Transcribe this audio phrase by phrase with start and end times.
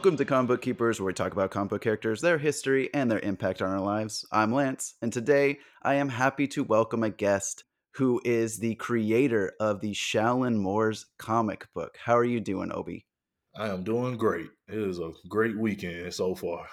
[0.00, 3.10] Welcome to Comic Book Keepers, where we talk about comic book characters, their history, and
[3.10, 4.24] their impact on our lives.
[4.32, 7.64] I'm Lance, and today I am happy to welcome a guest
[7.96, 11.98] who is the creator of the Shaolin Moorz comic book.
[12.02, 13.02] How are you doing, Obe?
[13.54, 14.46] I am doing great.
[14.68, 16.66] It is a great weekend so far.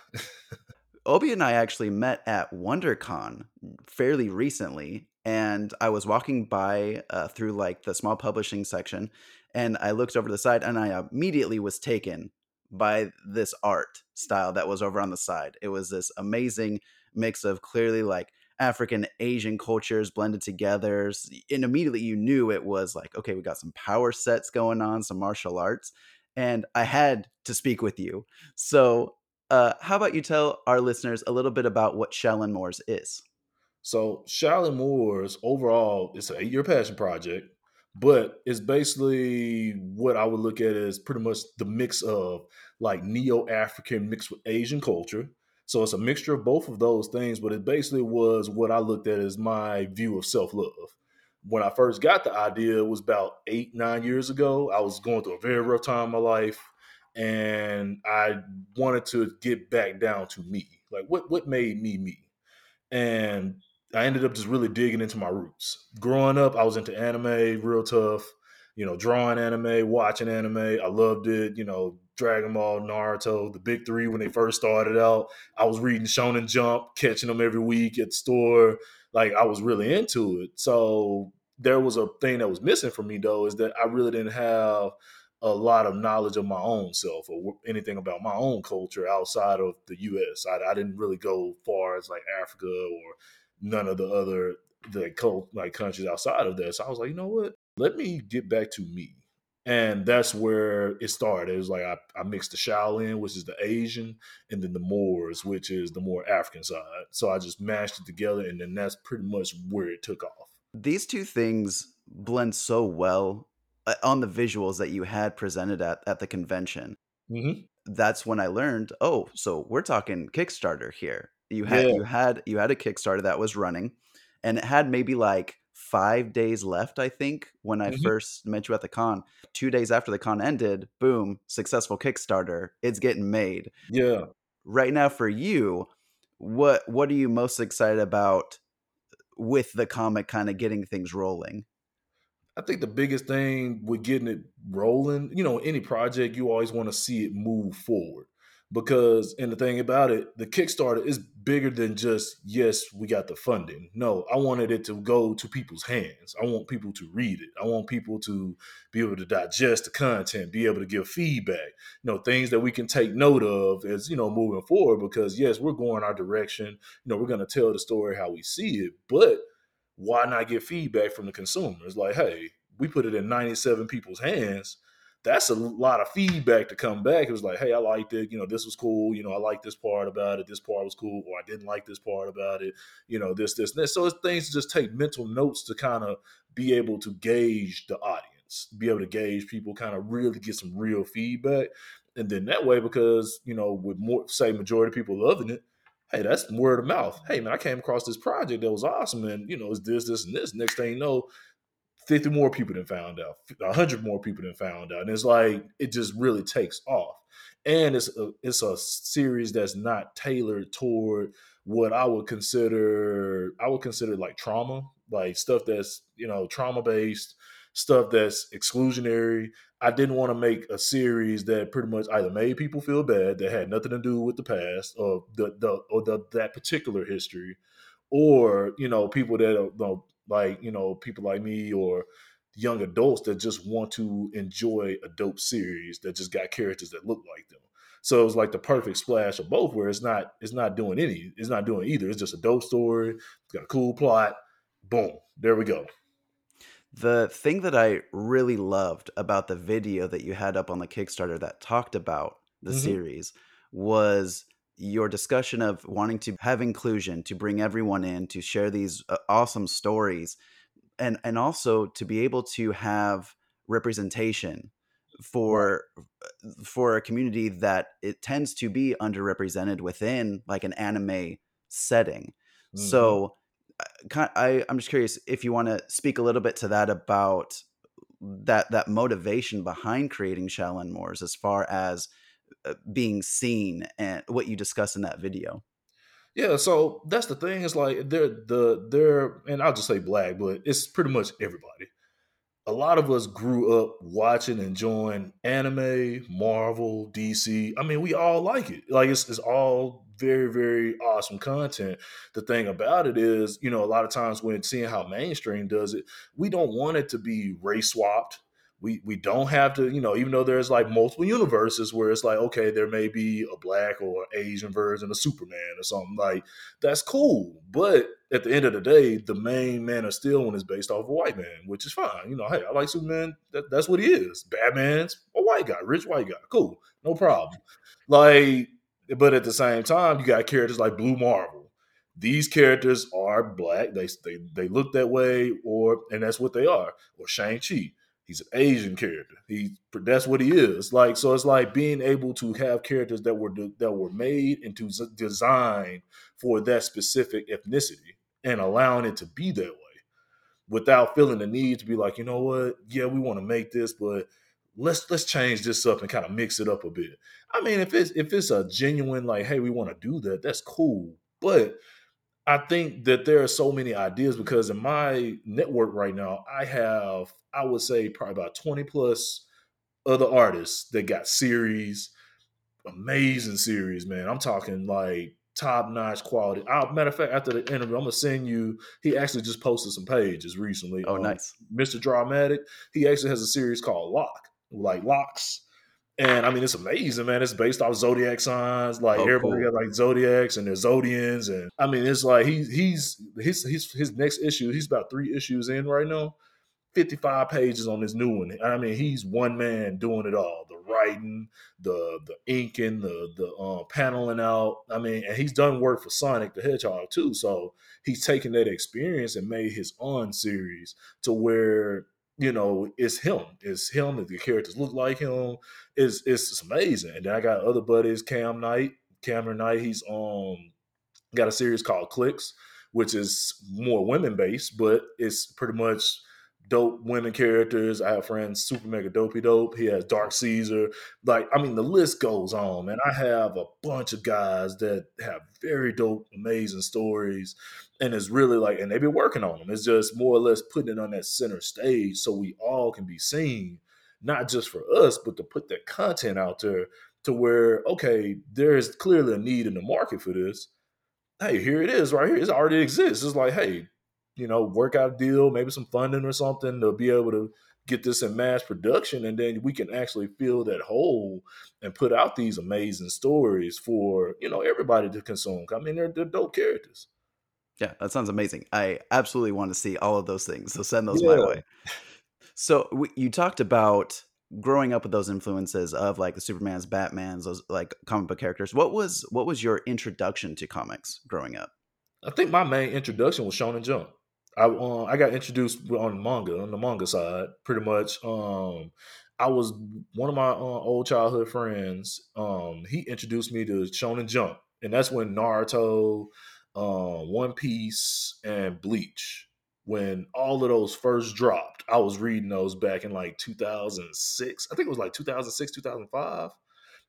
[1.06, 3.44] Obe and I actually met at WonderCon
[3.88, 9.12] fairly recently, and I was walking by uh, through like the small publishing section,
[9.54, 12.32] and I looked over to the side, and I immediately was taken
[12.72, 15.58] by this art style that was over on the side.
[15.62, 16.82] It was this amazing
[17.14, 21.12] mix of clearly like African Asian cultures blended together.
[21.52, 25.04] And immediately you knew it was like, okay, we got some power sets going on,
[25.04, 25.92] some martial arts.
[26.36, 28.26] And I had to speak with you.
[28.56, 29.16] So,
[29.50, 33.24] uh, how about you tell our listeners a little bit about what Shaolin Moorz is?
[33.82, 37.48] So, Shaolin Moorz overall, it's an eight year passion project
[38.00, 42.46] but it's basically what I would look at as pretty much the mix of
[42.80, 45.30] like neo African mixed with Asian culture.
[45.66, 48.80] So it's a mixture of both of those things, but it basically was what I
[48.80, 50.72] looked at as my view of self love.
[51.44, 54.72] When I first got the idea, it was about eight, nine years ago.
[54.72, 56.60] I was going through a very rough time in my life,
[57.16, 58.38] and I
[58.76, 60.68] wanted to get back down to me.
[60.92, 62.20] Like, what what made me me?
[62.92, 63.56] And
[63.94, 65.88] I ended up just really digging into my roots.
[66.00, 68.26] Growing up, I was into anime, real tough.
[68.76, 70.58] You know, drawing anime, watching anime.
[70.58, 71.58] I loved it.
[71.58, 75.28] You know, Dragon Ball, Naruto, the big three when they first started out.
[75.58, 78.80] I was reading Shonen Jump, catching them every week at the store.
[79.14, 80.52] Like I was really into it.
[80.56, 84.12] So there was a thing that was missing for me though, is that I really
[84.12, 84.92] didn't have
[85.42, 89.60] a lot of knowledge of my own self or anything about my own culture outside
[89.60, 90.46] of the U.S.
[90.50, 93.14] I, I didn't really go far as like Africa or
[93.62, 94.56] none of the other
[94.92, 96.76] the cult like countries outside of that.
[96.76, 97.54] So I was like, you know what?
[97.78, 99.16] Let me get back to me.
[99.68, 101.54] And that's where it started.
[101.54, 104.16] It was like I, I mixed the Shaolin, which is the Asian,
[104.50, 106.80] and then the Moors, which is the more African side.
[107.12, 110.48] So I just mashed it together, and then that's pretty much where it took off.
[110.74, 113.50] These two things blend so well
[113.86, 116.96] uh, on the visuals that you had presented at, at the convention.
[117.30, 117.62] Mm-hmm.
[117.94, 121.32] That's when I learned, oh, so we're talking Kickstarter here.
[121.50, 121.94] You had yeah.
[121.94, 123.92] you had you had a Kickstarter that was running,
[124.46, 125.56] and it had maybe like
[125.90, 127.00] five days left.
[127.00, 128.04] I think when I mm-hmm.
[128.04, 129.24] first met you at the con,
[129.54, 132.70] two days after the con ended, boom, successful Kickstarter.
[132.82, 133.72] It's getting made.
[133.90, 134.26] Yeah.
[134.66, 135.88] Right now, for you,
[136.38, 138.60] what what are you most excited about
[139.38, 141.66] with the comic kind of getting things rolling?
[142.58, 146.72] I think the biggest thing with getting it rolling, you know, any project, you always
[146.72, 148.26] want to see it move forward
[148.72, 153.28] because and the thing about it the kickstarter is bigger than just yes we got
[153.28, 153.90] the funding.
[153.94, 156.36] No i wanted it to go to people's hands.
[156.42, 157.50] I want people to read it.
[157.62, 158.58] I want people to
[158.92, 161.70] be able to digest the content be able to give feedback.
[162.04, 165.40] You know things that we can take note of as you know moving forward because
[165.40, 166.78] yes we're going our direction.
[167.06, 169.38] You know we're going to tell the story how we see it but
[169.96, 171.96] why not get feedback from the consumers?
[171.96, 174.78] Like hey we put it in 97 people's hands
[175.28, 177.28] that's a lot of feedback to come back.
[177.28, 178.32] It was like, hey, I liked it.
[178.32, 179.14] You know, this was cool.
[179.14, 180.48] You know, I like this part about it.
[180.48, 182.74] This part was cool, or I didn't like this part about it.
[183.08, 183.94] You know, this, this, this.
[183.94, 186.18] So it's things to just take mental notes to kind of
[186.56, 190.56] be able to gauge the audience, be able to gauge people, kind of really get
[190.56, 191.68] some real feedback,
[192.16, 195.64] and then that way, because you know, with more say majority of people loving it,
[196.12, 197.20] hey, that's word of mouth.
[197.28, 200.08] Hey, man, I came across this project that was awesome, and you know, it's this,
[200.08, 200.54] this, and this.
[200.54, 201.24] Next thing you know,
[202.08, 205.02] 50 more people than found out, 100 more people than found out.
[205.02, 207.16] And it's like, it just really takes off.
[207.66, 211.34] And it's a, it's a series that's not tailored toward
[211.66, 216.82] what I would consider, I would consider like trauma, like stuff that's, you know, trauma
[216.82, 217.36] based,
[217.74, 219.50] stuff that's exclusionary.
[219.82, 223.38] I didn't want to make a series that pretty much either made people feel bad
[223.38, 227.06] that had nothing to do with the past or the, the or the, that particular
[227.06, 227.58] history,
[228.10, 232.06] or you know people that are, you know, like you know people like me or
[232.56, 237.06] young adults that just want to enjoy a dope series that just got characters that
[237.06, 237.60] look like them.
[238.02, 241.00] So it was like the perfect splash of both, where it's not it's not doing
[241.00, 242.10] any, it's not doing either.
[242.10, 244.36] It's just a dope story, it's got a cool plot.
[244.84, 245.86] Boom, there we go.
[246.94, 250.88] The thing that I really loved about the video that you had up on the
[250.88, 252.80] Kickstarter that talked about the mm-hmm.
[252.80, 253.34] series
[253.72, 254.46] was
[254.78, 259.18] your discussion of wanting to have inclusion, to bring everyone in, to share these uh,
[259.28, 260.38] awesome stories,
[261.00, 263.36] and and also to be able to have
[263.68, 264.72] representation
[265.22, 271.38] for uh, for a community that it tends to be underrepresented within like an anime
[271.70, 272.34] setting.
[272.76, 272.86] Mm-hmm.
[272.88, 273.36] So
[273.80, 276.90] uh, I, I'm just curious if you want to speak a little bit to that
[276.90, 277.62] about
[278.22, 282.08] that that motivation behind creating Shaolin Moorz as far as
[282.68, 285.64] Uh, being seen and what you discuss in that video.
[286.36, 287.64] Yeah, so that's the thing.
[287.64, 291.88] It's like they're the they're and I'll just say black, but it's pretty much everybody.
[292.66, 297.74] A lot of us grew up watching, enjoying anime, Marvel, DC.
[297.78, 298.84] I mean, we all like it.
[298.90, 301.98] Like it's, it's all very, very awesome content.
[302.34, 305.68] The thing about it is, you know, a lot of times when seeing how mainstream
[305.70, 306.04] does it,
[306.36, 308.40] we don't want it to be race swapped
[308.80, 312.24] we we don't have to you know even though there's like multiple universes where it's
[312.24, 316.44] like okay there may be a black or asian version of superman or something like
[316.82, 317.62] that's cool.
[317.72, 320.92] But at the end of the day the main man of steel one is based
[320.92, 322.30] off a white man which is fine.
[322.30, 323.36] You know hey i like superman.
[323.52, 324.44] That, that's what he is.
[324.44, 326.36] Batman's a white guy rich white guy.
[326.50, 326.80] Cool.
[327.04, 327.60] No problem.
[328.08, 328.70] Like
[329.18, 331.72] but at the same time you got characters like blue marvel.
[332.20, 333.94] These characters are black.
[333.94, 336.94] They, they they look that way or and that's what they are.
[337.18, 337.94] Or shang-chi
[338.28, 339.36] he's an Asian character.
[339.48, 340.94] He that's what he is.
[340.94, 344.76] Like so, it's like being able to have characters that were that were made and
[344.78, 346.04] to design
[346.38, 349.74] for that specific ethnicity and allowing it to be that way
[350.70, 352.76] without feeling the need to be like, you know what?
[352.88, 354.28] Yeah, we want to make this, but
[354.76, 357.18] let's let's change this up and kind of mix it up a bit.
[357.52, 360.42] I mean, if it's if it's a genuine like, hey, we want to do that,
[360.42, 361.14] that's cool.
[361.40, 361.76] But
[362.48, 366.64] I think that there are so many ideas because in my network right now, I
[366.64, 369.46] have, I would say, probably about 20 plus
[370.06, 372.10] other artists that got series,
[372.88, 374.30] amazing series, man.
[374.30, 376.64] I'm talking like top notch quality.
[376.70, 378.80] I, matter of fact, after the interview, I'm gonna send you.
[379.04, 381.04] He actually just posted some pages recently.
[381.06, 382.00] Oh, um, nice, Mr.
[382.00, 382.62] Dramatic.
[382.94, 384.42] He actually has a series called Lock,
[384.72, 385.67] like Locks,
[386.20, 387.44] and I mean, it's amazing, man.
[387.44, 389.02] It's based off zodiac signs.
[389.02, 389.72] Like oh, everybody cool.
[389.72, 393.92] got like zodiacs and their zodians, and I mean, it's like he's he's his his
[393.92, 394.72] his next issue.
[394.72, 396.36] He's about three issues in right now.
[396.96, 398.58] Fifty five pages on this new one.
[398.66, 401.50] I mean, he's one man doing it all: the writing,
[401.80, 404.78] the the inking, the the uh, paneling out.
[404.90, 407.36] I mean, and he's done work for Sonic the Hedgehog too.
[407.36, 413.18] So he's taken that experience and made his own series to where you know, it's
[413.18, 413.42] him.
[413.62, 414.24] It's him.
[414.26, 415.58] The characters look like him.
[415.96, 417.16] It's it's amazing.
[417.16, 419.82] And then I got other buddies, Cam Knight, Cameron Knight.
[419.82, 420.58] He's um
[421.36, 422.54] got a series called Clicks,
[422.92, 426.04] which is more women based, but it's pretty much
[426.70, 428.02] dope women characters.
[428.02, 429.78] I have friends, Super Mega Dopey Dope.
[429.78, 430.90] He has Dark Caesar.
[431.26, 432.98] Like, I mean, the list goes on, man.
[433.06, 437.56] I have a bunch of guys that have very dope, amazing stories.
[438.00, 439.70] And it's really like, and they've been working on them.
[439.70, 443.06] It's just more or less putting it on that center stage so we all can
[443.06, 443.80] be seen,
[444.22, 446.88] not just for us, but to put that content out there
[447.24, 450.68] to where, okay, there is clearly a need in the market for this.
[451.40, 452.38] Hey, here it is right here.
[452.38, 453.24] It already exists.
[453.24, 453.88] It's like, hey,
[454.36, 457.52] you know, work out a deal, maybe some funding or something to be able to
[457.88, 461.42] get this in mass production and then we can actually fill that hole
[461.82, 466.12] and put out these amazing stories for you know everybody to consume i mean they're,
[466.12, 467.08] they're dope characters
[467.80, 471.08] yeah that sounds amazing i absolutely want to see all of those things so send
[471.08, 471.36] those yeah.
[471.36, 471.64] my way
[472.56, 474.24] so we, you talked about
[474.62, 478.74] growing up with those influences of like the supermans batmans those like comic book characters
[478.74, 481.72] what was what was your introduction to comics growing up
[482.26, 484.10] i think my main introduction was shonen jump
[484.58, 488.18] I um, I got introduced on manga on the manga side pretty much.
[488.26, 488.92] Um,
[489.40, 489.72] I was
[490.16, 492.20] one of my uh, old childhood friends.
[492.36, 496.28] Um, he introduced me to Shonen Jump, and that's when Naruto,
[496.78, 499.48] uh, One Piece, and Bleach.
[499.86, 504.68] When all of those first dropped, I was reading those back in like 2006.
[504.70, 506.52] I think it was like 2006, 2005.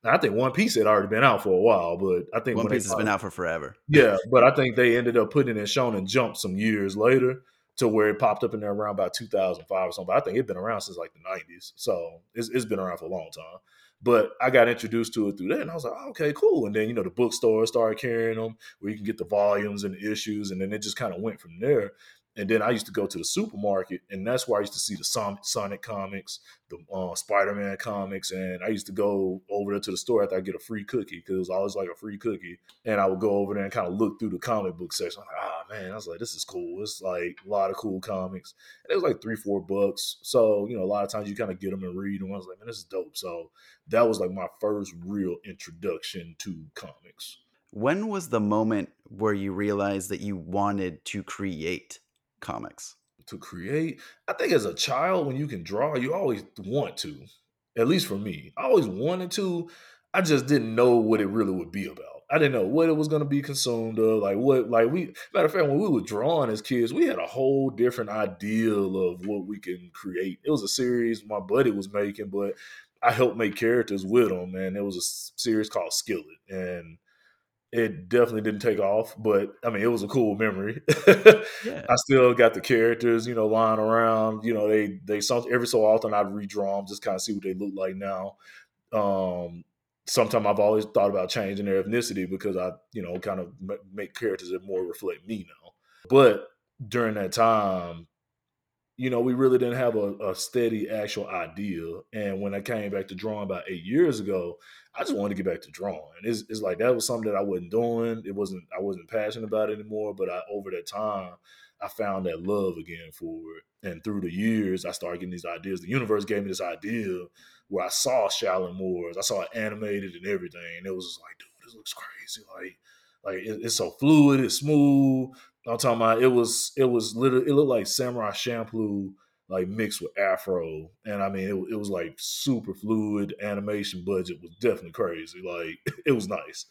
[0.04, 2.56] Now, I think One Piece had already been out for a while, but I think
[2.56, 3.74] One Piece has been out for forever.
[3.88, 7.42] Yeah, but I think they ended up putting it in Shonen Jump some years later
[7.78, 10.06] to where it popped up in there around about 2005 or something.
[10.06, 12.98] But I think it's been around since like the 90s, so it's, it's been around
[12.98, 13.58] for a long time.
[14.00, 16.66] But I got introduced to it through that, and I was like, oh, okay, cool.
[16.66, 19.84] And then you know the bookstore started carrying them, where you can get the volumes
[19.84, 21.92] and the issues, and then it just kind of went from there.
[22.38, 24.78] And then I used to go to the supermarket, and that's where I used to
[24.78, 25.02] see the
[25.42, 26.38] Sonic comics,
[26.70, 30.22] the uh, Spider Man comics, and I used to go over there to the store
[30.22, 33.00] after I get a free cookie because it was always like a free cookie, and
[33.00, 35.20] I would go over there and kind of look through the comic book section.
[35.20, 36.80] Like, ah man, I was like, this is cool.
[36.80, 38.54] It's like a lot of cool comics,
[38.84, 40.18] and it was like three, four bucks.
[40.22, 42.32] So you know, a lot of times you kind of get them and read them.
[42.32, 43.16] I was like, man, this is dope.
[43.16, 43.50] So
[43.88, 47.38] that was like my first real introduction to comics.
[47.70, 51.98] When was the moment where you realized that you wanted to create?
[52.40, 52.96] Comics?
[53.26, 57.24] To create, I think as a child, when you can draw, you always want to.
[57.76, 59.68] At least for me, I always wanted to.
[60.14, 62.22] I just didn't know what it really would be about.
[62.30, 64.22] I didn't know what it was going to be consumed of.
[64.22, 67.18] Like what, like we, matter of fact, when we were drawing as kids, we had
[67.18, 70.38] a whole different ideal of what we can create.
[70.42, 72.54] It was a series my buddy was making, but
[73.02, 76.98] I helped make characters with them, and it was a series called Skillet, and
[77.70, 80.80] it definitely didn't take off, but I mean, it was a cool memory.
[81.06, 81.84] yeah.
[81.88, 84.44] I still got the characters, you know, lying around.
[84.44, 85.20] You know, they they
[85.52, 88.36] every so often I'd redraw them, just kind of see what they look like now.
[88.92, 89.64] Um,
[90.06, 93.52] sometimes I've always thought about changing their ethnicity because I, you know, kind of
[93.92, 95.72] make characters that more reflect me now.
[96.08, 96.48] But
[96.86, 98.06] during that time,
[98.98, 101.84] you know, we really didn't have a, a, steady actual idea.
[102.12, 104.58] And when I came back to drawing about eight years ago,
[104.92, 106.02] I just wanted to get back to drawing.
[106.24, 108.24] It's, it's like that was something that I wasn't doing.
[108.26, 110.14] It wasn't I wasn't passionate about anymore.
[110.14, 111.34] But I over that time,
[111.80, 113.88] I found that love again for it.
[113.88, 115.80] And through the years, I started getting these ideas.
[115.80, 117.26] The universe gave me this idea
[117.68, 119.16] where I saw Shaolin Moorz.
[119.16, 120.60] I saw it animated and everything.
[120.76, 122.42] And it was just like, dude, this looks crazy.
[122.56, 122.78] Like,
[123.24, 125.30] like it, it's so fluid, it's smooth.
[125.68, 129.12] I'm talking about it was it was literally it looked like Samurai Champloo
[129.50, 133.34] like mixed with Afro, and I mean it, it was like super fluid.
[133.42, 135.40] Animation budget was definitely crazy.
[135.44, 136.66] Like it was nice.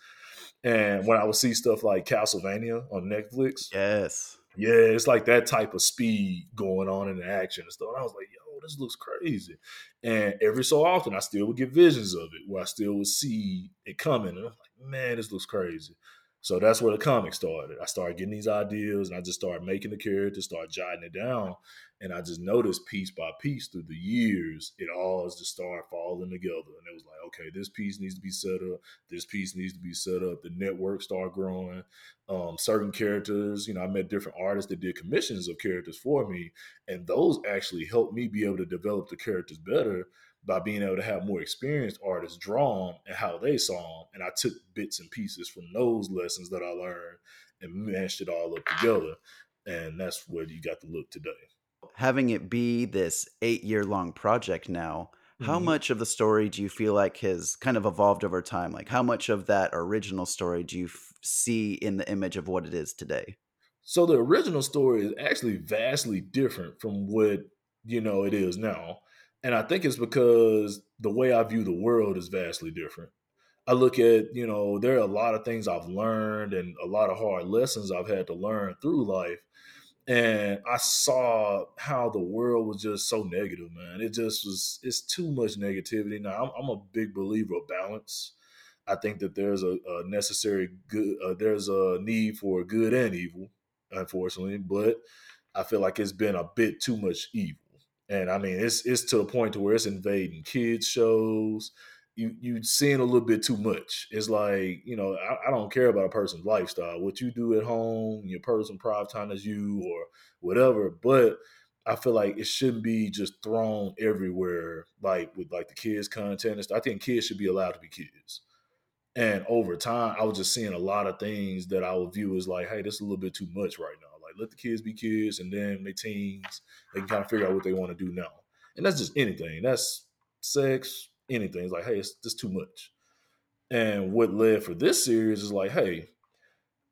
[0.64, 5.46] And when I would see stuff like Castlevania on Netflix, yes, yeah, it's like that
[5.46, 7.90] type of speed going on in the action and stuff.
[7.90, 9.56] And I was like, yo, this looks crazy.
[10.04, 13.08] And every so often, I still would get visions of it where I still would
[13.08, 15.96] see it coming, and I'm like, man, this looks crazy.
[16.48, 17.76] So that's where the comic started.
[17.82, 21.12] I started getting these ideas and I just started making the characters, start jotting it
[21.12, 21.58] down.
[22.00, 26.30] And I just noticed piece by piece through the years, it all just started falling
[26.30, 26.56] together.
[26.56, 28.80] And it was like, okay, this piece needs to be set up.
[29.12, 30.42] This piece needs to be set up.
[30.42, 31.84] The network started growing.
[32.30, 36.30] Um, certain characters, you know, I met different artists that did commissions of characters for
[36.30, 36.54] me.
[36.88, 40.08] And those actually helped me be able to develop the characters better
[40.48, 44.08] by being able to have more experienced artists draw them and how they saw them.
[44.14, 47.18] And I took bits and pieces from those lessons that I learned
[47.62, 49.16] and mashed it all up together.
[49.66, 51.30] And that's where you got to look today.
[51.96, 55.12] Having it be this eight year long project now,
[55.42, 55.66] how mm-hmm.
[55.66, 58.72] much of the story do you feel like has kind of evolved over time?
[58.72, 62.48] Like, how much of that original story do you f- see in the image of
[62.48, 63.38] what it is today?
[63.84, 67.42] So, the original story is actually vastly different from what,
[67.86, 68.98] you know, it is now.
[69.44, 73.12] And I think it's because the way I view the world is vastly different.
[73.68, 76.88] I look at, you know, there are a lot of things I've learned and a
[76.88, 79.40] lot of hard lessons I've had to learn through life.
[80.08, 84.00] And I saw how the world was just so negative, man.
[84.00, 86.22] It just was, it's too much negativity.
[86.22, 88.32] Now, I'm, I'm a big believer of balance.
[88.88, 93.14] I think that there's a, a necessary good, uh, there's a need for good and
[93.14, 93.50] evil,
[93.92, 94.96] unfortunately, but
[95.54, 97.60] I feel like it's been a bit too much evil
[98.10, 101.72] and I mean it's it's to the point to where it's invading kids shows.
[102.16, 104.08] You you seeing a little bit too much.
[104.12, 107.58] It's like you know I, I, don't care about a person's lifestyle, what you do
[107.60, 110.06] at home, your personal private time as you or
[110.40, 110.90] whatever.
[110.90, 111.38] But
[111.86, 116.66] I feel like it shouldn't be just thrown everywhere, like with like the kids content.
[116.74, 118.42] I think kids should be allowed to be kids.
[119.16, 122.36] And over time, I was just seeing a lot of things that I would view
[122.36, 124.82] as like, hey, this is a little bit too much right now let the kids
[124.82, 126.62] be kids, and then they teens,
[126.94, 128.28] they can kind of figure out what they want to do now.
[128.76, 129.62] And that's just anything.
[129.64, 130.06] That's
[130.42, 131.64] sex, anything.
[131.64, 132.92] It's like, hey, it's just too much.
[133.70, 136.10] And what led for this series is like, hey,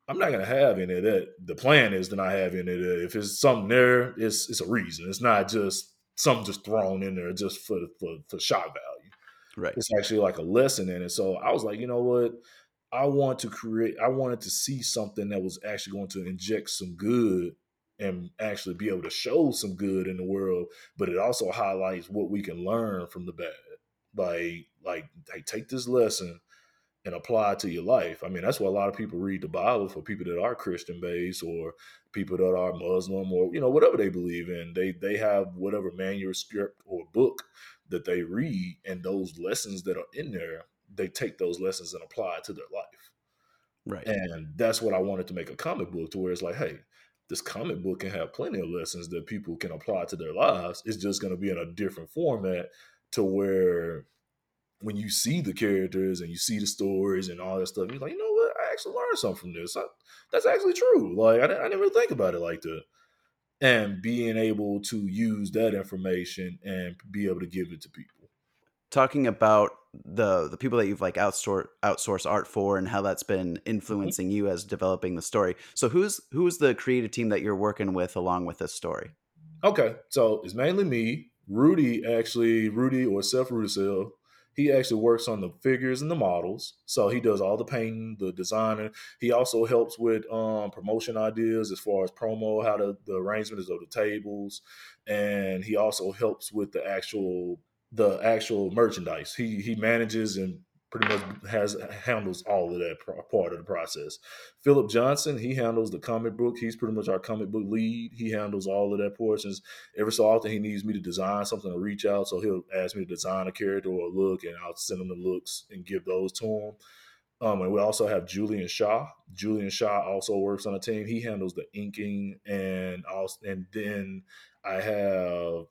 [0.08, 1.30] I'm not gonna have any of that.
[1.46, 3.04] The plan is to not have any of that.
[3.04, 5.08] If it's something there, it's it's a reason.
[5.10, 9.12] It's not just something just thrown in there just for for, for shock value.
[9.58, 9.74] Right.
[9.76, 11.10] It's actually like a lesson in it.
[11.10, 12.34] So I was like, you know what?
[12.96, 16.70] I want to create, I wanted to see something that was actually going to inject
[16.70, 17.56] some good
[18.00, 22.10] and actually be able to show some good in the world, but it also highlights
[22.10, 23.52] what we can learn from the bad.
[24.16, 26.40] Like, like, hey, take this lesson
[27.04, 28.24] and apply it to your life.
[28.24, 30.56] I mean, that's why a lot of people read the Bible for people that are
[30.56, 31.74] Christian based or
[32.14, 34.74] people that are Muslim or you know whatever they believe in.
[34.74, 37.44] They they have whatever manuscript or book
[37.90, 40.64] that they read, and those lessons that are in there
[40.96, 43.12] they take those lessons and apply it to their life.
[43.86, 44.08] Right.
[44.08, 46.80] And that's what I wanted to make a comic book to where it's like, hey,
[47.30, 50.82] this comic book can have plenty of lessons that people can apply to their lives.
[50.86, 52.68] It's just going to be in a different format
[53.12, 54.06] to where
[54.80, 58.00] when you see the characters and you see the stories and all that stuff, you're
[58.00, 58.54] like, you know what?
[58.58, 59.78] I actually learned something from this.
[59.78, 59.84] I,
[60.32, 61.16] that's actually true.
[61.16, 62.82] Like, I, I didn't really think about it like that.
[63.62, 68.25] And being able to use that information and be able to give it to people
[68.96, 69.72] talking about
[70.04, 73.70] the the people that you've like outsource outsource art for and how that's been mm-hmm.
[73.70, 75.56] influencing you as developing the story.
[75.74, 79.12] So who's who's the creative team that you're working with along with this story?
[79.64, 81.28] Okay, so it's mainly me.
[81.48, 84.12] Rudy actually, Rudy or Seth Rudisill,
[84.56, 86.74] he actually works on the figures and the models.
[86.86, 88.92] So he does all the painting, the designing.
[89.20, 93.60] He also helps with um, promotion ideas as far as promo, how to, the arrangement
[93.60, 94.62] is of the tables,
[95.08, 97.60] and he also helps with the actual
[97.96, 99.34] the actual merchandise.
[99.34, 100.60] He he manages and
[100.92, 101.76] pretty much has
[102.06, 102.98] handles all of that
[103.32, 104.18] part of the process.
[104.64, 106.58] Philip Johnson, he handles the comic book.
[106.58, 108.12] He's pretty much our comic book lead.
[108.16, 109.62] He handles all of that portions.
[109.98, 112.96] Every so often, he needs me to design something to reach out, so he'll ask
[112.96, 115.86] me to design a character or a look, and I'll send him the looks and
[115.86, 116.72] give those to him.
[117.42, 119.08] Um, and we also have Julian Shaw.
[119.34, 121.06] Julian Shaw also works on the team.
[121.06, 124.24] He handles the inking and also, and then
[124.64, 125.66] I have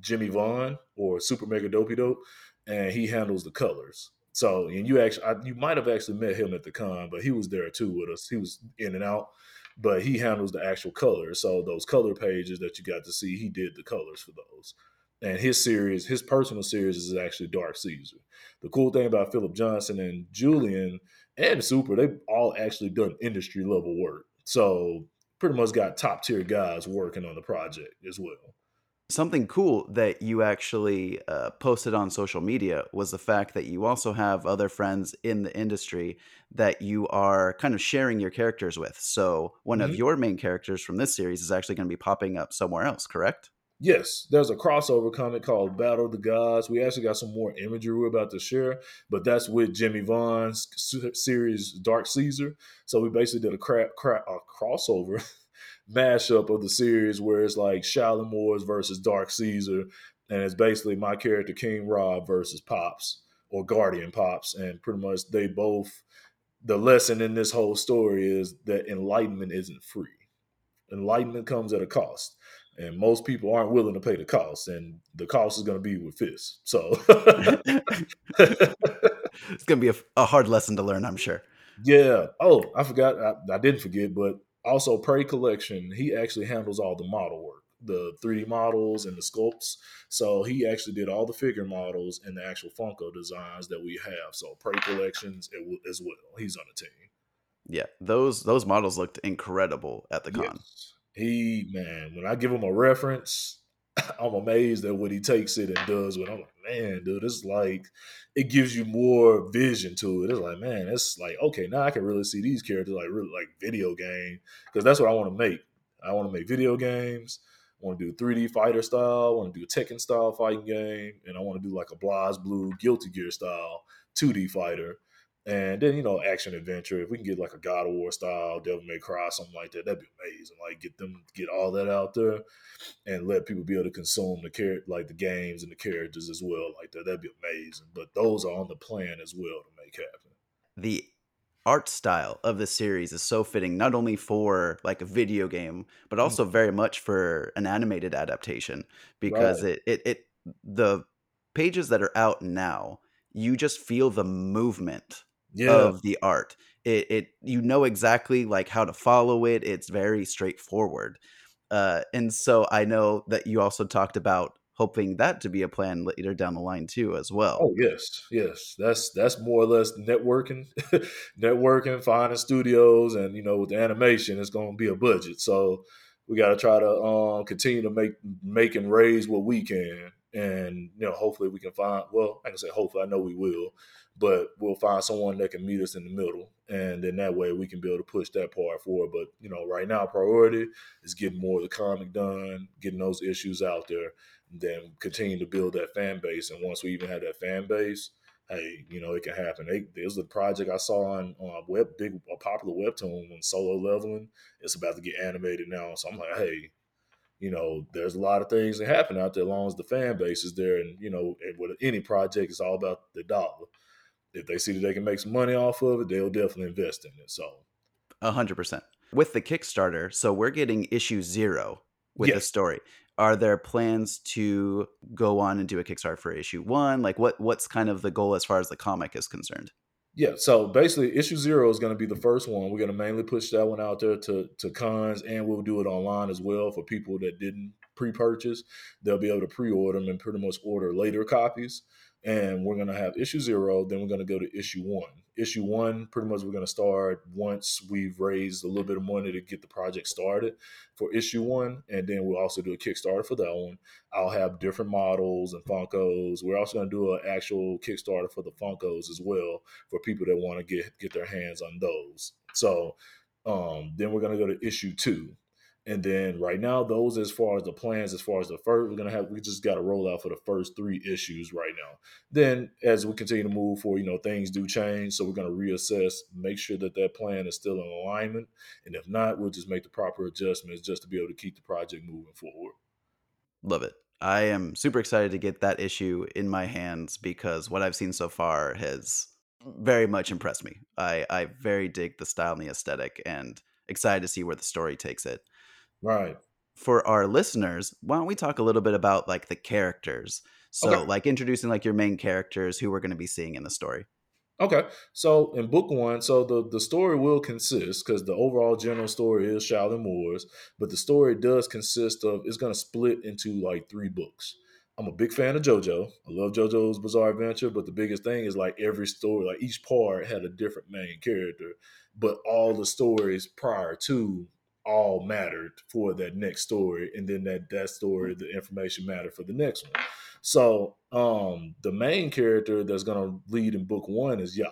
[0.00, 2.18] Jimmy Vaughn or Super Mega Dopey Dope,
[2.66, 4.10] and he handles the colors.
[4.32, 7.22] So, and you actually, I, you might have actually met him at the con, but
[7.22, 8.26] he was there too with us.
[8.28, 9.28] He was in and out,
[9.78, 11.40] but he handles the actual colors.
[11.40, 14.74] So those color pages that you got to see, he did the colors for those.
[15.22, 18.16] And his series, his personal series, is actually Dark Caesar.
[18.60, 20.98] The cool thing about Philip Johnson and Julian
[21.36, 24.26] and Super, they've all actually done industry level work.
[24.44, 25.06] So
[25.38, 28.54] pretty much got top tier guys working on the project as well.
[29.10, 33.84] Something cool that you actually uh, posted on social media was the fact that you
[33.84, 36.16] also have other friends in the industry
[36.54, 38.98] that you are kind of sharing your characters with.
[38.98, 39.90] So, one mm-hmm.
[39.90, 42.84] of your main characters from this series is actually going to be popping up somewhere
[42.84, 43.50] else, correct?
[43.80, 46.70] Yes, there's a crossover comic called Battle of the Gods.
[46.70, 48.80] We actually got some more imagery we're about to share,
[49.10, 50.68] but that's with Jimmy Vaughn's
[51.12, 52.56] series Dark Caesar.
[52.86, 55.22] So we basically did a, cra- cra- a crossover
[55.92, 59.84] mashup of the series where it's like Shaolin Moorz versus Dark Caesar,
[60.30, 65.28] and it's basically my character King Rob versus Pops or Guardian Pops, and pretty much
[65.30, 66.02] they both.
[66.66, 70.08] The lesson in this whole story is that enlightenment isn't free.
[70.90, 72.36] Enlightenment comes at a cost,
[72.78, 75.82] and most people aren't willing to pay the cost, and the cost is going to
[75.82, 76.60] be with fists.
[76.64, 76.98] So
[79.48, 81.42] it's going to be a, a, hard lesson to learn, I'm sure.
[81.84, 82.26] Yeah.
[82.40, 83.18] Oh, I forgot.
[83.20, 87.64] I, I didn't forget, but also Prey Collection, he actually handles all the model work,
[87.82, 89.76] the 3D models and the sculpts.
[90.08, 94.00] So he actually did all the figure models and the actual Funko designs that we
[94.04, 94.34] have.
[94.34, 95.48] So Prey Collections
[95.88, 96.14] as well.
[96.38, 96.90] He's on the team.
[97.66, 100.44] Yeah, those those models looked incredible at the con.
[100.44, 100.94] Yes.
[101.14, 103.60] He man, when I give him a reference,
[104.20, 106.18] I'm amazed at what he takes it and does.
[106.18, 107.86] When I'm like, man, dude, it's like
[108.34, 110.30] it gives you more vision to it.
[110.30, 113.30] It's like, man, it's like okay, now I can really see these characters like really
[113.32, 115.60] like video game because that's what I want to make.
[116.06, 117.40] I want to make video games.
[117.82, 119.28] I want to do 3D fighter style.
[119.28, 121.96] I want to do Tekken style fighting game, and I want to do like a
[121.96, 123.84] BlazBlue Guilty Gear style
[124.16, 124.98] 2D fighter.
[125.46, 127.02] And then, you know, action adventure.
[127.02, 129.72] If we can get like a God of War style, Devil May Cry, something like
[129.72, 130.56] that, that'd be amazing.
[130.66, 132.38] Like get them get all that out there
[133.06, 136.30] and let people be able to consume the character like the games and the characters
[136.30, 137.04] as well like that.
[137.04, 137.88] That'd be amazing.
[137.94, 140.30] But those are on the plan as well to make happen.
[140.78, 141.04] The
[141.66, 145.84] art style of the series is so fitting not only for like a video game,
[146.08, 146.22] but mm.
[146.22, 148.84] also very much for an animated adaptation
[149.20, 149.74] because right.
[149.74, 150.26] it, it it
[150.62, 151.04] the
[151.54, 153.00] pages that are out now,
[153.32, 155.72] you just feel the movement yeah.
[155.72, 156.56] of the art.
[156.84, 159.64] It, it you know exactly like how to follow it.
[159.64, 161.18] It's very straightforward.
[161.70, 165.68] Uh, and so I know that you also talked about hoping that to be a
[165.68, 167.58] plan later down the line too as well.
[167.60, 168.74] Oh yes, yes.
[168.78, 170.66] That's that's more or less networking,
[171.40, 175.40] networking, finding studios, and you know with the animation, it's going to be a budget.
[175.40, 175.84] So
[176.26, 178.12] we got to try to um, continue to make
[178.42, 182.04] make and raise what we can, and you know hopefully we can find.
[182.12, 183.04] Well, I can say hopefully.
[183.04, 183.70] I know we will
[184.16, 187.52] but we'll find someone that can meet us in the middle and then that way
[187.52, 189.10] we can be able to push that part forward.
[189.12, 190.66] But you know right now priority
[191.02, 194.12] is getting more of the comic done getting those issues out there
[194.56, 196.50] then continue to build that fan base.
[196.50, 198.10] And once we even have that fan base
[198.48, 199.66] hey you know it can happen.
[199.66, 203.42] They, there's a project i saw on, on a web big a popular webtoon on
[203.42, 204.28] solo leveling.
[204.60, 205.94] It's about to get animated now.
[205.96, 206.70] So i'm like hey
[207.40, 209.84] you know, there's a lot of things that happen out there as long as the
[209.84, 210.76] fan base is there.
[210.76, 213.66] And, you know, and with any project, it's all about the dollar
[214.34, 217.04] if they see that they can make some money off of it, they'll definitely invest
[217.04, 217.30] in it.
[217.30, 217.44] So,
[218.20, 220.12] a hundred percent with the Kickstarter.
[220.12, 221.82] So we're getting issue zero
[222.16, 222.36] with yes.
[222.36, 222.80] the story.
[223.16, 227.00] Are there plans to go on and do a Kickstarter for issue one?
[227.00, 229.70] Like, what what's kind of the goal as far as the comic is concerned?
[230.16, 232.70] Yeah, so basically, issue zero is going to be the first one.
[232.70, 235.80] We're going to mainly push that one out there to to cons, and we'll do
[235.80, 238.64] it online as well for people that didn't pre-purchase.
[239.02, 241.82] They'll be able to pre-order them and pretty much order later copies
[242.24, 245.10] and we're going to have issue zero then we're going to go to issue one.
[245.36, 249.02] Issue one pretty much we're going to start once we've raised a little bit of
[249.02, 250.54] money to get the project started
[250.94, 253.78] for issue one and then we'll also do a kickstarter for that one.
[254.12, 256.42] I'll have different models and funkos.
[256.42, 260.26] We're also going to do an actual kickstarter for the funkos as well for people
[260.26, 262.32] that want to get get their hands on those.
[262.54, 262.96] So
[263.44, 265.36] um, then we're going to go to issue two
[265.86, 268.90] And then right now, those as far as the plans, as far as the first,
[268.90, 271.74] we're gonna have we just got to roll out for the first three issues right
[271.76, 271.98] now.
[272.30, 275.50] Then as we continue to move forward, you know, things do change, so we're gonna
[275.50, 278.48] reassess, make sure that that plan is still in alignment,
[278.86, 281.56] and if not, we'll just make the proper adjustments just to be able to keep
[281.56, 282.72] the project moving forward.
[283.62, 283.94] Love it.
[284.20, 288.12] I am super excited to get that issue in my hands because what I've seen
[288.12, 289.26] so far has
[289.64, 290.80] very much impressed me.
[290.96, 294.62] I I very dig the style and the aesthetic, and excited to see where the
[294.62, 295.42] story takes it.
[296.04, 296.36] Right.
[296.76, 300.42] For our listeners, why don't we talk a little bit about like the characters?
[300.70, 301.06] So, Okay.
[301.06, 304.06] like introducing like your main characters who we're going to be seeing in the story.
[304.60, 309.08] Okay, so in book one, so the the story will consist because the overall general
[309.08, 310.44] story is Shaolin Moorz,
[310.78, 314.56] but the story does consist of it's going to split into like three books.
[314.96, 316.08] I'm a big fan of JoJo.
[316.28, 319.82] I love JoJo's Bizarre Adventure, but the biggest thing is like every story, like each
[319.82, 321.72] part had a different main character,
[322.16, 324.46] but all the stories prior to
[324.86, 329.42] all mattered for that next story, and then that that story, the information mattered for
[329.42, 330.04] the next one.
[330.42, 334.70] So um the main character that's gonna lead in book one is Ya.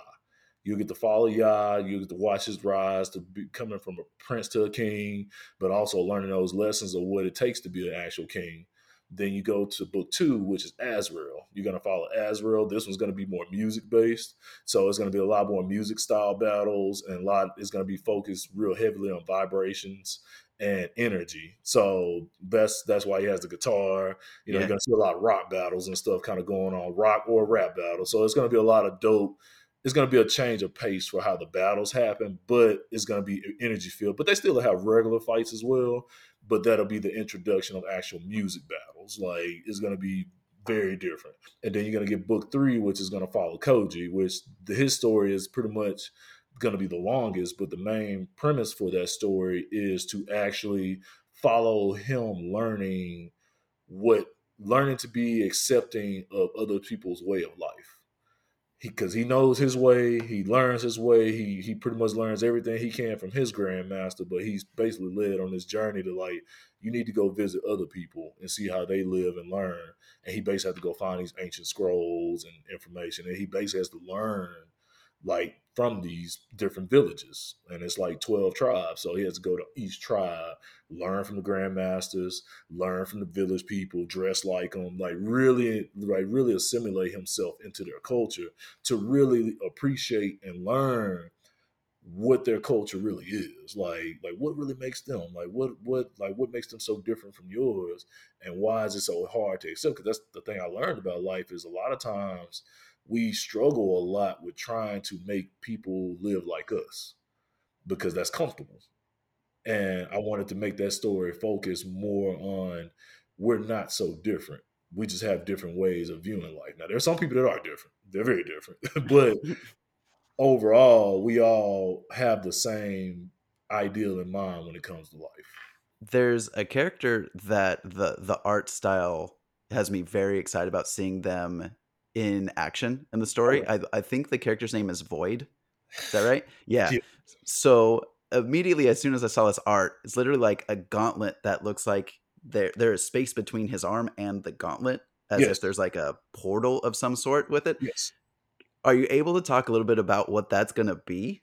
[0.64, 3.96] You get to follow Ya, you get to watch his rise to be coming from
[3.98, 7.68] a prince to a king, but also learning those lessons of what it takes to
[7.68, 8.66] be an actual king.
[9.14, 11.46] Then you go to book two, which is Azrael.
[11.52, 12.66] You're gonna follow Azrael.
[12.66, 15.98] This one's gonna be more music based, so it's gonna be a lot more music
[15.98, 17.50] style battles, and a lot.
[17.58, 20.20] It's gonna be focused real heavily on vibrations
[20.60, 21.56] and energy.
[21.62, 24.16] So that's that's why he has the guitar.
[24.46, 24.60] You know, Yeah.
[24.60, 27.24] you're gonna see a lot of rock battles and stuff kind of going on, rock
[27.28, 28.10] or rap battles.
[28.10, 29.36] So it's gonna be a lot of dope.
[29.84, 33.22] It's gonna be a change of pace for how the battles happen, but it's gonna
[33.22, 34.16] be energy filled.
[34.16, 36.06] But they still have regular fights as well.
[36.46, 39.18] But that'll be the introduction of actual music battles.
[39.20, 40.26] Like it's gonna be
[40.66, 41.36] very different.
[41.62, 44.94] And then you're gonna get book three, which is gonna follow Koji, which the, his
[44.94, 46.10] story is pretty much
[46.58, 51.00] going to be the longest, but the main premise for that story is to actually
[51.32, 53.30] follow him learning
[53.86, 54.26] what
[54.58, 57.91] learning to be accepting of other people's way of life.
[58.82, 61.30] Because he, knows his way, he learns his way.
[61.30, 65.38] He he pretty much learns everything he can from his grandmaster, but he's basically led
[65.38, 66.42] on this journey to like
[66.80, 69.78] you need to go visit other people and see how they live and learn.
[70.24, 73.80] And he basically has to go find these ancient scrolls and information, and he basically
[73.80, 74.50] has to learn
[75.24, 79.56] like from these different villages and it's like 12 tribes so he has to go
[79.56, 80.54] to each tribe
[80.90, 86.24] learn from the grandmasters learn from the village people dress like them like really like
[86.28, 88.48] really assimilate himself into their culture
[88.84, 91.30] to really appreciate and learn
[92.04, 96.34] what their culture really is like like what really makes them like what what like
[96.34, 98.06] what makes them so different from yours
[98.44, 99.96] and why is it so hard to accept?
[99.96, 102.62] Because that's the thing i learned about life is a lot of times
[103.06, 107.14] we struggle a lot with trying to make people live like us
[107.86, 108.80] because that's comfortable.
[109.66, 112.90] And I wanted to make that story focus more on
[113.38, 114.62] we're not so different.
[114.94, 116.74] We just have different ways of viewing life.
[116.78, 119.36] Now, there's some people that are different, they're very different, but
[120.38, 123.30] overall, we all have the same
[123.70, 125.30] ideal in mind when it comes to life.
[126.10, 129.36] There's a character that the the art style
[129.70, 131.74] has me very excited about seeing them
[132.14, 133.64] in action in the story.
[133.66, 133.74] Oh.
[133.92, 135.46] I, I think the character's name is Void.
[135.98, 136.44] Is that right?
[136.66, 136.90] Yeah.
[137.44, 141.64] So immediately, as soon as I saw this art, it's literally like a gauntlet that
[141.64, 145.50] looks like there there is space between his arm and the gauntlet, as Yes.
[145.50, 147.78] if there's like a portal of some sort with it.
[147.80, 148.12] Yes.
[148.84, 151.42] Are you able to talk a little bit about what that's gonna be?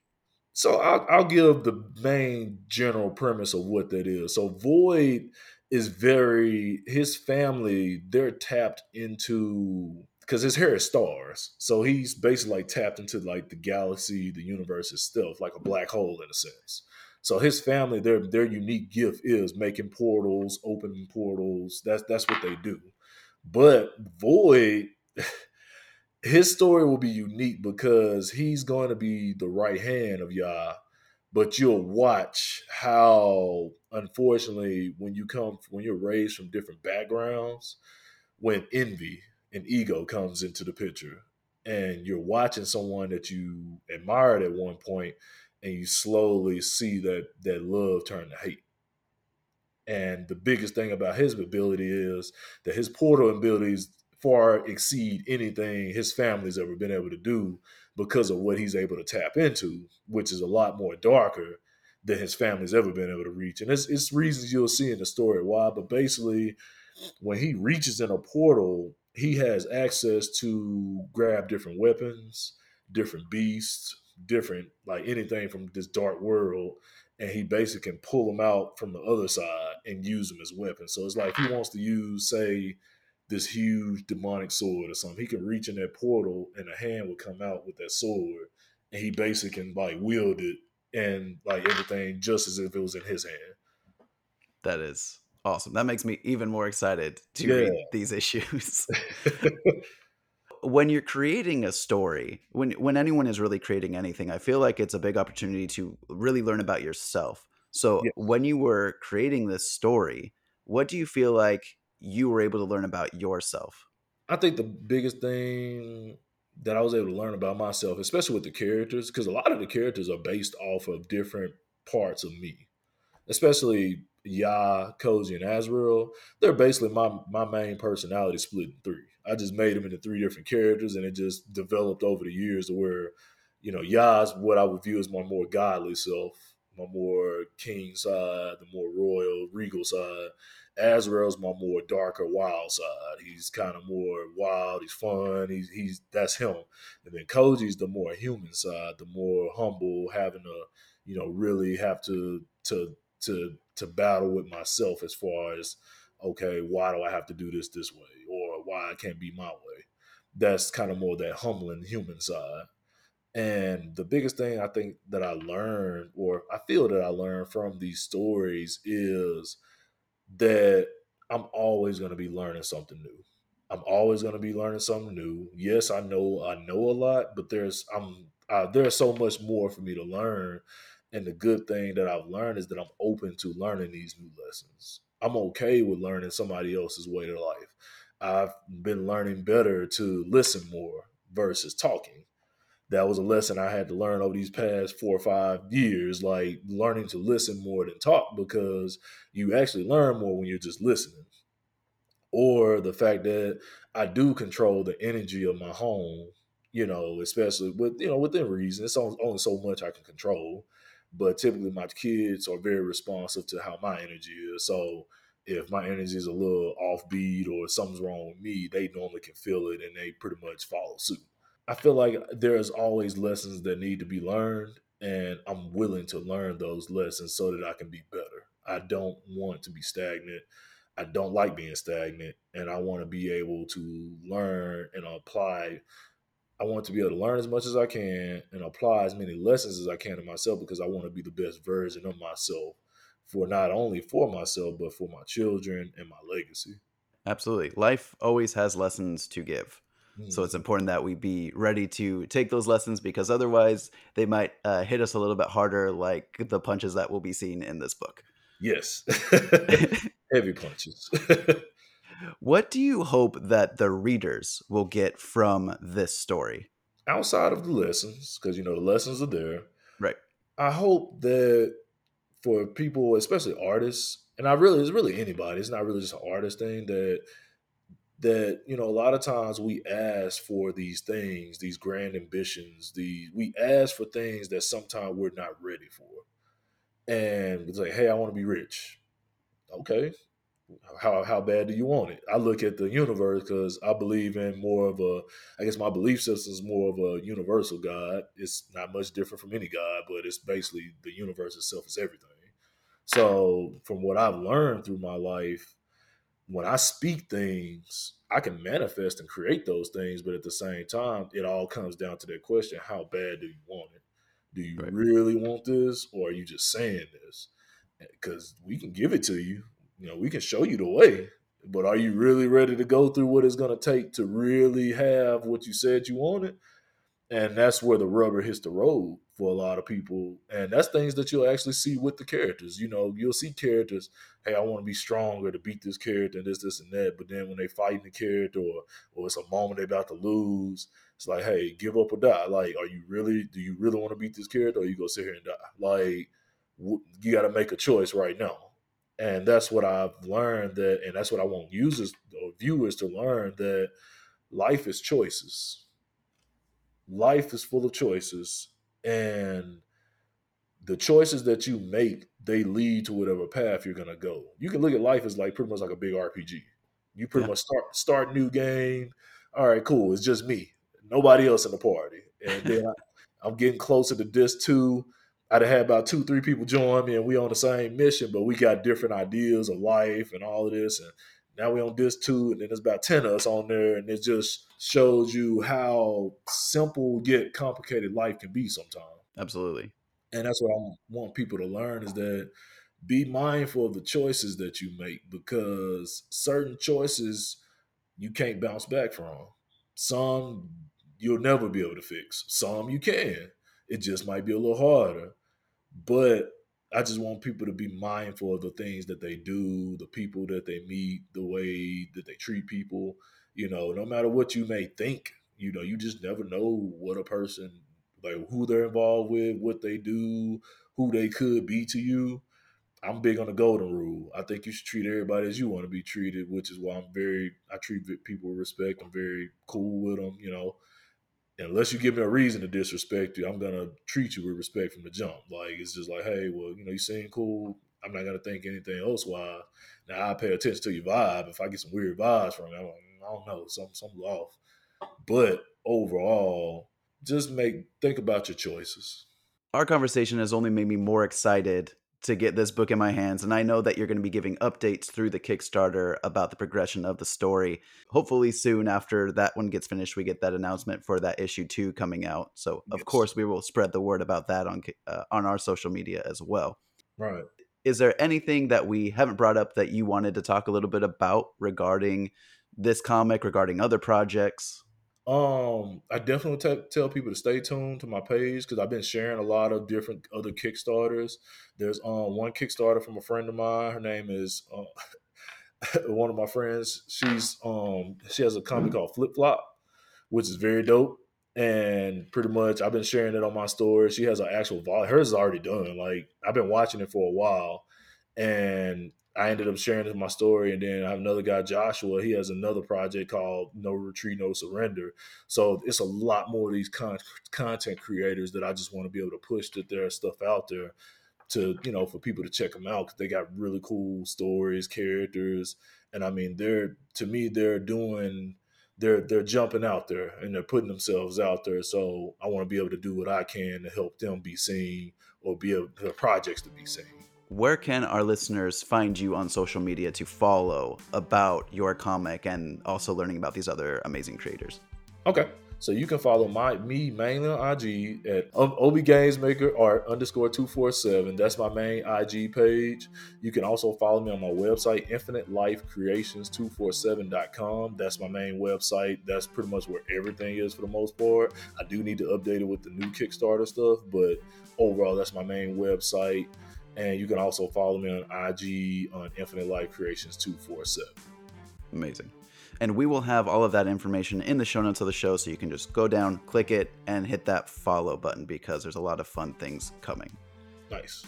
[0.53, 4.35] So I'll, I'll give the main general premise of what that is.
[4.35, 5.29] So Void
[5.71, 8.01] is very his family.
[8.09, 11.55] They're tapped into because his hair is stars.
[11.57, 15.89] So he's basically like tapped into like the galaxy, the universe itself, like a black
[15.89, 16.83] hole in a sense.
[17.23, 21.81] So his family, their their unique gift is making portals, opening portals.
[21.83, 22.79] That's that's what they do.
[23.43, 23.89] But
[24.19, 24.89] Void,
[26.21, 30.73] his story will be unique because he's going to be the right hand of Yah.
[31.33, 37.77] But you'll watch how, unfortunately, when you come when you're raised from different backgrounds,
[38.37, 39.21] when envy
[39.53, 41.23] and ego comes into the picture,
[41.65, 45.15] and you're watching someone that you admired at one point,
[45.63, 48.61] and you slowly see that that love turn to hate.
[49.87, 52.31] And the biggest thing about his ability is
[52.63, 53.89] that his portal abilities
[54.21, 57.59] far exceed anything his family's ever been able to do
[57.97, 61.59] because of what he's able to tap into, which is a lot more darker
[62.03, 63.61] than his family's ever been able to reach.
[63.61, 66.55] And it's, it's reasons you'll see in the story why, but basically,
[67.19, 72.53] when he reaches in a portal, he has access to grab different weapons,
[72.91, 73.95] different beasts,
[74.25, 76.73] different, like anything from this dark world.
[77.19, 80.53] and he basically can pull them out from the other side and use them as
[80.55, 80.93] weapons.
[80.93, 82.77] So it's like he wants to use, say,
[83.27, 85.19] this huge demonic sword or something.
[85.19, 88.47] He can reach in that portal and a hand would come out with that sword,
[88.91, 90.55] and he basically can like wield it
[90.93, 94.07] and like everything just as if it was in his hand.
[94.63, 95.73] That is awesome.
[95.73, 97.55] That makes me even more excited to yeah.
[97.55, 98.87] read these issues.
[100.63, 104.79] when you're creating a story, when when anyone is really creating anything, I feel like
[104.79, 107.47] it's a big opportunity to really learn about yourself.
[107.71, 108.13] So yes.
[108.15, 110.33] when you were creating this story,
[110.65, 111.63] what do you feel like
[111.99, 113.85] you were able to learn about yourself?
[114.27, 116.17] I think the biggest thing
[116.63, 119.51] that I was able to learn about myself, especially with the characters, because a lot
[119.51, 121.53] of the characters are based off of different
[121.89, 122.67] parts of me,
[123.27, 126.11] especially Yah, Koji, and Azrael.
[126.39, 129.03] They're basically my my main personality split in three.
[129.25, 132.67] I just made them into three different characters, and it just developed over the years
[132.67, 133.11] to where,
[133.61, 136.33] you know, Yah's what I would view as my more godly self,
[136.77, 140.29] my more king side, the more royal, regal side.
[140.77, 143.17] Azrael's my more darker, wild side.
[143.23, 144.81] He's kind of more wild.
[144.81, 145.49] He's fun.
[145.49, 146.55] He's he's that's him.
[147.05, 150.63] And then Koji's the more human side, the more humble, having to,
[151.05, 155.77] you know, really have to to to to battle with myself as far as
[156.23, 159.31] okay, why do I have to do this this way, or why I can't be
[159.31, 159.85] my way.
[160.35, 162.65] That's kind of more that humbling human side.
[163.35, 167.51] And the biggest thing I think that I learned, or I feel that I learned
[167.51, 169.57] from these stories, is
[170.37, 170.87] that
[171.29, 173.23] I'm always going to be learning something new.
[173.69, 175.49] I'm always going to be learning something new.
[175.55, 179.69] Yes, I know I know a lot, but there's I'm uh, there's so much more
[179.69, 180.61] for me to learn.
[181.11, 184.29] And the good thing that I've learned is that I'm open to learning these new
[184.45, 185.01] lessons.
[185.21, 187.73] I'm okay with learning somebody else's way of life.
[188.21, 192.23] I've been learning better to listen more versus talking
[192.89, 196.23] that was a lesson I had to learn over these past four or five years,
[196.23, 198.97] like learning to listen more than talk because
[199.31, 201.25] you actually learn more when you're just listening.
[202.31, 203.59] Or the fact that
[203.93, 206.29] I do control the energy of my home,
[206.71, 208.85] you know, especially with, you know, within reason.
[208.85, 210.65] It's only so much I can control.
[211.11, 214.65] But typically my kids are very responsive to how my energy is.
[214.65, 215.07] So
[215.45, 219.33] if my energy is a little offbeat or something's wrong with me, they normally can
[219.33, 221.19] feel it and they pretty much follow suit.
[221.67, 226.17] I feel like there's always lessons that need to be learned, and I'm willing to
[226.17, 228.23] learn those lessons so that I can be better.
[228.67, 230.41] I don't want to be stagnant.
[230.97, 235.81] I don't like being stagnant, and I want to be able to learn and apply.
[236.61, 239.15] I want to be able to learn as much as I can and apply as
[239.15, 242.05] many lessons as I can to myself because I want to be the best version
[242.05, 242.75] of myself
[243.27, 246.75] for not only for myself but for my children and my legacy.
[247.25, 247.71] Absolutely.
[247.75, 249.81] Life always has lessons to give.
[250.27, 250.57] So it's mm.
[250.57, 254.99] important that we be ready to take those lessons because otherwise they might uh, hit
[254.99, 258.23] us a little bit harder, like the punches that we'll be seen in this book.
[258.59, 259.03] Yes,
[260.33, 261.09] heavy punches.
[262.39, 266.69] what do you hope that the readers will get from this story?
[267.07, 269.61] Outside of the lessons, because you know the lessons are there.
[269.99, 270.15] Right.
[270.57, 271.73] I hope that
[272.43, 275.59] for people, especially artists, and I really, it's really anybody.
[275.59, 277.19] It's not really just an artist thing that
[278.21, 282.91] that you know a lot of times we ask for these things these grand ambitions
[282.91, 286.03] the we ask for things that sometimes we're not ready for
[287.07, 288.99] and it's like hey i want to be rich
[289.73, 290.11] okay
[291.01, 294.35] how how bad do you want it i look at the universe because i believe
[294.37, 295.21] in more of a
[295.59, 299.41] i guess my belief system is more of a universal god it's not much different
[299.41, 302.29] from any god but it's basically the universe itself is everything
[303.05, 305.75] so from what i've learned through my life
[306.49, 310.85] when I speak things, I can manifest and create those things, but at the same
[310.87, 314.01] time, it all comes down to that question: How bad do you want it?
[314.55, 314.91] Do you right.
[314.91, 317.49] really want this, or are you just saying this?
[317.99, 319.63] Because we can give it to you,
[319.99, 321.29] you know, we can show you the way,
[321.65, 324.93] but are you really ready to go through what it's going to take to really
[324.93, 326.55] have what you said you wanted?
[327.31, 330.37] And that's where the rubber hits the road for a lot of people.
[330.49, 332.79] And that's things that you'll actually see with the characters.
[332.79, 334.09] You know, you'll see characters,
[334.43, 337.17] hey, I want to be stronger to beat this character and this, this, and that.
[337.17, 338.83] But then when they fighting the character or
[339.13, 342.47] or it's a moment they're about to lose, it's like, hey, give up or die.
[342.47, 345.07] Like, are you really, do you really want to beat this character or you go
[345.07, 345.51] sit here and die?
[345.79, 346.29] Like,
[346.79, 348.68] you got to make a choice right now.
[349.19, 353.07] And that's what I've learned that, and that's what I want users or viewers to
[353.07, 353.89] learn that
[354.51, 355.85] life is choices.
[357.07, 358.69] Life is full of choices
[359.03, 359.79] and
[360.85, 364.43] the choices that you make they lead to whatever path you're gonna go.
[364.57, 366.61] You can look at life as like pretty much like a big RPG.
[367.15, 367.49] You pretty yeah.
[367.49, 369.11] much start start new game.
[369.55, 370.13] All right, cool.
[370.13, 370.71] It's just me,
[371.09, 372.87] nobody else in the party, and then
[373.43, 375.05] I, I'm getting closer to this too.
[375.51, 378.29] I'd have had about two, three people join me, and we on the same mission,
[378.31, 380.99] but we got different ideas of life and all of this.
[380.99, 381.11] And
[381.57, 384.09] now we on this too, and then there's about ten of us on there, and
[384.09, 389.05] it just shows you how simple yet complicated life can be sometimes.
[389.37, 389.91] Absolutely.
[390.31, 392.51] And that's what I want people to learn is that
[393.05, 397.57] be mindful of the choices that you make because certain choices
[398.17, 399.47] you can't bounce back from.
[399.95, 400.69] Some
[401.17, 402.45] you'll never be able to fix.
[402.47, 403.51] Some you can.
[403.87, 405.31] It just might be a little harder.
[406.05, 406.51] But
[406.93, 410.45] I just want people to be mindful of the things that they do, the people
[410.47, 413.15] that they meet, the way that they treat people.
[413.55, 417.17] You know, no matter what you may think, you know, you just never know what
[417.17, 417.71] a person,
[418.23, 420.61] like who they're involved with, what they do,
[420.95, 422.41] who they could be to you.
[423.01, 424.29] I'm big on the golden rule.
[424.35, 426.97] I think you should treat everybody as you want to be treated, which is why
[426.97, 429.01] I'm very, I treat people with respect.
[429.01, 430.75] I'm very cool with them, you know
[431.59, 434.93] unless you give me a reason to disrespect you, I'm gonna treat you with respect
[434.93, 435.35] from the jump.
[435.51, 437.77] Like it's just like, hey, well, you know, you seem cool.
[438.03, 439.25] I'm not gonna think anything else.
[439.25, 439.59] Why?
[440.07, 441.49] Now I pay attention to your vibe.
[441.49, 443.93] If I get some weird vibes from you, I'm like, mm, I don't know, something
[443.93, 444.57] something's off.
[445.27, 446.89] But overall,
[447.23, 449.25] just make think about your choices.
[449.73, 453.43] Our conversation has only made me more excited to get this book in my hands.
[453.43, 456.57] And I know that you're going to be giving updates through the Kickstarter about the
[456.57, 457.81] progression of the story.
[458.09, 461.93] Hopefully, soon after that one gets finished, we get that announcement for that issue two
[461.93, 462.51] coming out.
[462.55, 463.03] So, of yes.
[463.03, 466.41] course, we will spread the word about that on uh, on our social media as
[466.41, 466.79] well.
[467.17, 467.43] Right.
[467.85, 470.89] Is there anything that we haven't brought up that you wanted to talk a little
[470.89, 472.31] bit about regarding
[472.77, 474.83] this comic, regarding other projects?
[475.27, 479.03] Um, I definitely t- tell people to stay tuned to my page because I've been
[479.03, 481.33] sharing a lot of different other Kickstarters.
[481.77, 483.91] There's um one Kickstarter from a friend of mine.
[483.93, 484.85] Her name is uh,
[486.07, 487.03] one of my friends.
[487.07, 489.63] She's um she has a comic called Flip Flop,
[490.29, 491.17] which is very dope.
[491.55, 494.09] And pretty much I've been sharing it on my story.
[494.11, 495.05] She has an actual vol.
[495.05, 495.97] Hers is already done.
[495.97, 497.85] Like I've been watching it for a while,
[498.37, 502.21] and I ended up sharing my story, and then I have another guy, Joshua.
[502.21, 505.13] He has another project called No Retreat, No Surrender.
[505.47, 507.19] So it's a lot more of these con-
[507.51, 510.67] content creators that I just want to be able to push that their stuff out
[510.67, 510.93] there
[511.49, 514.87] to you know for people to check them out because they got really cool stories,
[514.87, 515.75] characters,
[516.13, 518.55] and I mean they're to me they're doing
[518.97, 521.81] they're they're jumping out there and they're putting themselves out there.
[521.83, 524.55] So I want to be able to do what I can to help them be
[524.55, 529.35] seen or be able their projects to be seen where can our listeners find you
[529.35, 534.37] on social media to follow about your comic and also learning about these other amazing
[534.37, 534.79] creators?
[535.25, 535.49] Okay.
[535.81, 539.37] So you can follow my me mainly on IG at um, Obe Games
[539.77, 541.37] art underscore two four seven.
[541.37, 543.07] That's my main IG page.
[543.41, 547.95] You can also follow me on my website, Infinite Life Creations 247.com.
[547.97, 549.19] That's my main website.
[549.25, 551.53] That's pretty much where everything is for the most part.
[551.79, 554.35] I do need to update it with the new Kickstarter stuff, but
[554.77, 556.47] overall that's my main website.
[556.97, 561.07] And you can also follow me on IG on Infinite Life Creations 247.
[561.93, 562.29] Amazing.
[562.81, 565.35] And we will have all of that information in the show notes of the show
[565.37, 568.95] so you can just go down, click it, and hit that follow button because there's
[568.95, 570.35] a lot of fun things coming.
[570.89, 571.25] Nice.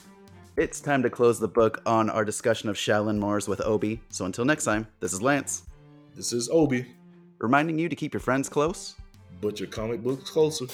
[0.58, 4.00] It's time to close the book on our discussion of Shaolin Moorz with Obe.
[4.10, 5.64] So until next time, this is Lance.
[6.16, 6.86] This is Obe.
[7.40, 8.96] Reminding you to keep your friends close,
[9.42, 10.68] but your comic books closer.